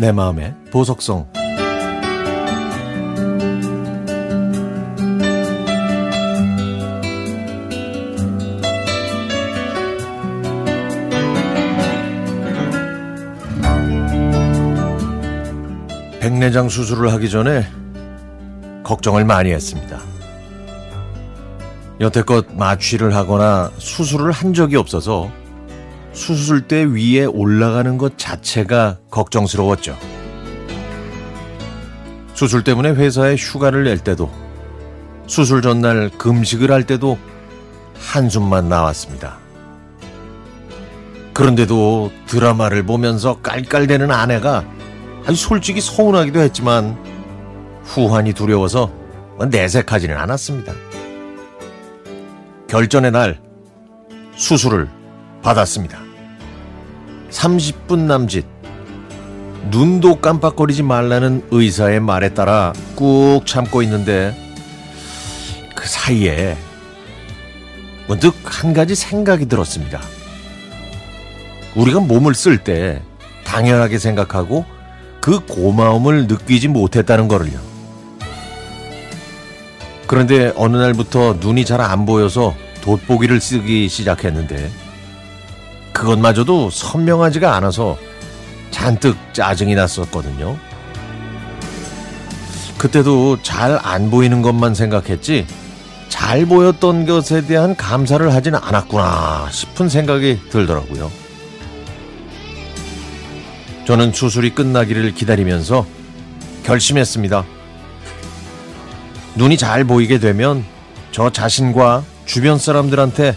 [0.00, 1.26] 내 마음의 보석성
[16.20, 17.66] 백내장 수술을 하기 전에
[18.84, 19.98] 걱정을 많이 했습니다.
[22.00, 25.28] 여태껏 마취를 하거나 수술을 한 적이 없어서
[26.18, 29.96] 수술대 위에 올라가는 것 자체가 걱정스러웠죠.
[32.34, 34.28] 수술 때문에 회사에 휴가를 낼 때도
[35.28, 37.18] 수술 전날 금식을 할 때도
[37.94, 39.38] 한숨만 나왔습니다.
[41.34, 44.64] 그런데도 드라마를 보면서 깔깔대는 아내가
[45.24, 46.98] 아주 솔직히 서운하기도 했지만
[47.84, 48.92] 후환이 두려워서
[49.50, 50.72] 내색하지는 않았습니다.
[52.66, 53.40] 결전의 날
[54.34, 54.88] 수술을
[55.42, 56.07] 받았습니다.
[57.30, 58.46] 30분 남짓
[59.70, 64.34] 눈도 깜빡거리지 말라는 의사의 말에 따라 꾹 참고 있는데
[65.74, 66.56] 그 사이에
[68.06, 70.00] 문득 한 가지 생각이 들었습니다.
[71.74, 73.02] 우리가 몸을 쓸 때
[73.44, 74.64] 당연하게 생각하고
[75.20, 77.58] 그 고마움을 느끼지 못했다는 거를요.
[80.06, 84.70] 그런데 어느 날부터 눈이 잘 안 보여서 돋보기를 쓰기 시작했는데
[85.98, 87.98] 그것마저도 선명하지가 않아서
[88.70, 90.56] 잔뜩 짜증이 났었거든요.
[92.78, 95.46] 그때도 잘 안 보이는 것만 생각했지
[96.08, 101.10] 잘 보였던 것에 대한 감사를 하지는 않았구나 싶은 생각이 들더라고요.
[103.84, 105.84] 저는 수술이 끝나기를 기다리면서
[106.62, 107.44] 결심했습니다.
[109.34, 110.64] 눈이 잘 보이게 되면
[111.10, 113.34] 저 자신과 주변 사람들한테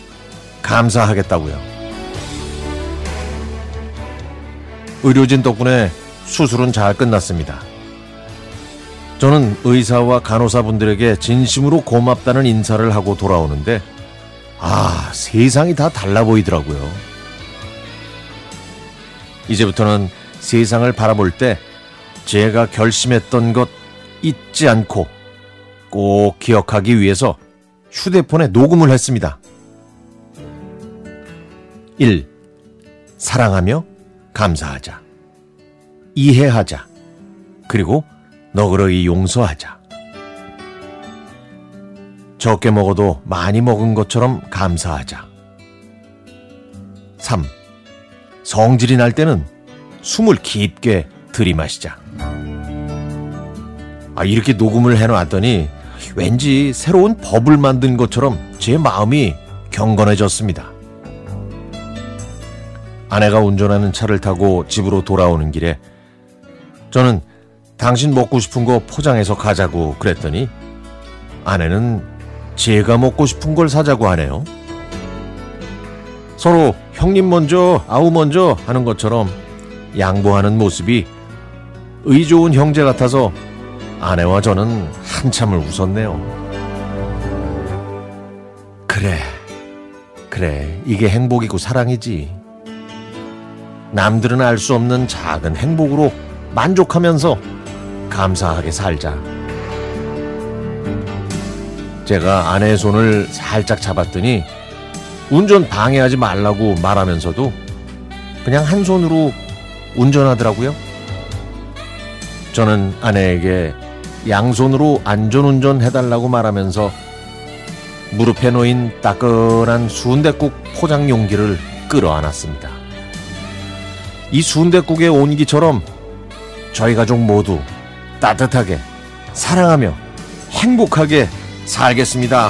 [0.62, 1.71] 감사하겠다고요.
[5.04, 5.90] 의료진 덕분에
[6.26, 7.60] 수술은 잘 끝났습니다.
[9.20, 13.82] 저는 의사와 간호사분들에게 진심으로 고맙다는 인사를 하고 돌아오는데,
[14.60, 16.90] 아, 세상이 다 달라 보이더라고요.
[19.48, 20.10] 이제부터는
[20.40, 21.58] 세상을 바라볼 때
[22.26, 23.70] 제가 결심했던 것
[24.22, 25.08] 잊지 않고
[25.90, 27.38] 꼭 기억하기 위해서
[27.92, 29.40] 휴대폰에 녹음을 했습니다.
[31.98, 32.28] 1.
[33.18, 33.91] 사랑하며
[34.34, 35.02] 감사하자.
[36.16, 36.88] 이해하자.
[37.68, 38.04] 그리고
[38.54, 39.80] 너그러이 용서하자.
[42.38, 45.26] 적게 먹어도 많이 먹은 것처럼 감사하자.
[47.18, 47.44] 3.
[48.44, 49.46] 성질이 날 때는
[50.02, 51.98] 숨을 깊게 들이마시자.
[54.16, 55.70] 아, 이렇게 녹음을 해놨더니
[56.16, 59.36] 왠지 새로운 법을 만든 것처럼 제 마음이
[59.70, 60.81] 경건해졌습니다.
[63.12, 65.78] 아내가 운전하는 차를 타고 집으로 돌아오는 길에
[66.92, 67.20] 저는
[67.78, 70.48] 당신 먹고 싶은 거 포장해서 가자고 그랬더니
[71.44, 72.02] 아내는
[72.56, 74.46] 제가 먹고 싶은 걸 사자고 하네요.
[76.38, 79.30] 서로 형님 먼저, 아우 먼저 하는 것처럼
[80.00, 81.06] 양보하는 모습이
[82.06, 83.34] 의 좋은 형제 같아서
[84.00, 86.42] 아내와 저는 한참을 웃었네요.
[88.88, 89.18] 그래,
[90.30, 92.41] 그래, 이게 행복이고 사랑이지.
[93.92, 96.12] 남들은 알 수 없는 작은 행복으로
[96.56, 97.38] 만족하면서
[98.10, 99.18] 감사하게 살자.
[102.06, 104.44] 제가 아내의 손을 살짝 잡았더니
[105.30, 107.54] 운전 방해하지 말라고 말하면서도
[108.44, 109.32] 그냥 한 손으로
[109.96, 110.74] 운전하더라고요.
[112.54, 113.74] 저는 아내에게
[114.28, 116.92] 양손으로 안전운전 해달라고 말하면서
[118.12, 122.81] 무릎에 놓인 따끈한 순대국 포장 용기를 끌어안았습니다.
[124.32, 125.82] 이 순대국의 온기처럼
[126.74, 127.60] 저희 가족 모두
[128.20, 128.80] 따뜻하게
[129.34, 129.94] 사랑하며
[130.52, 131.28] 행복하게
[131.66, 132.50] 살겠습니다.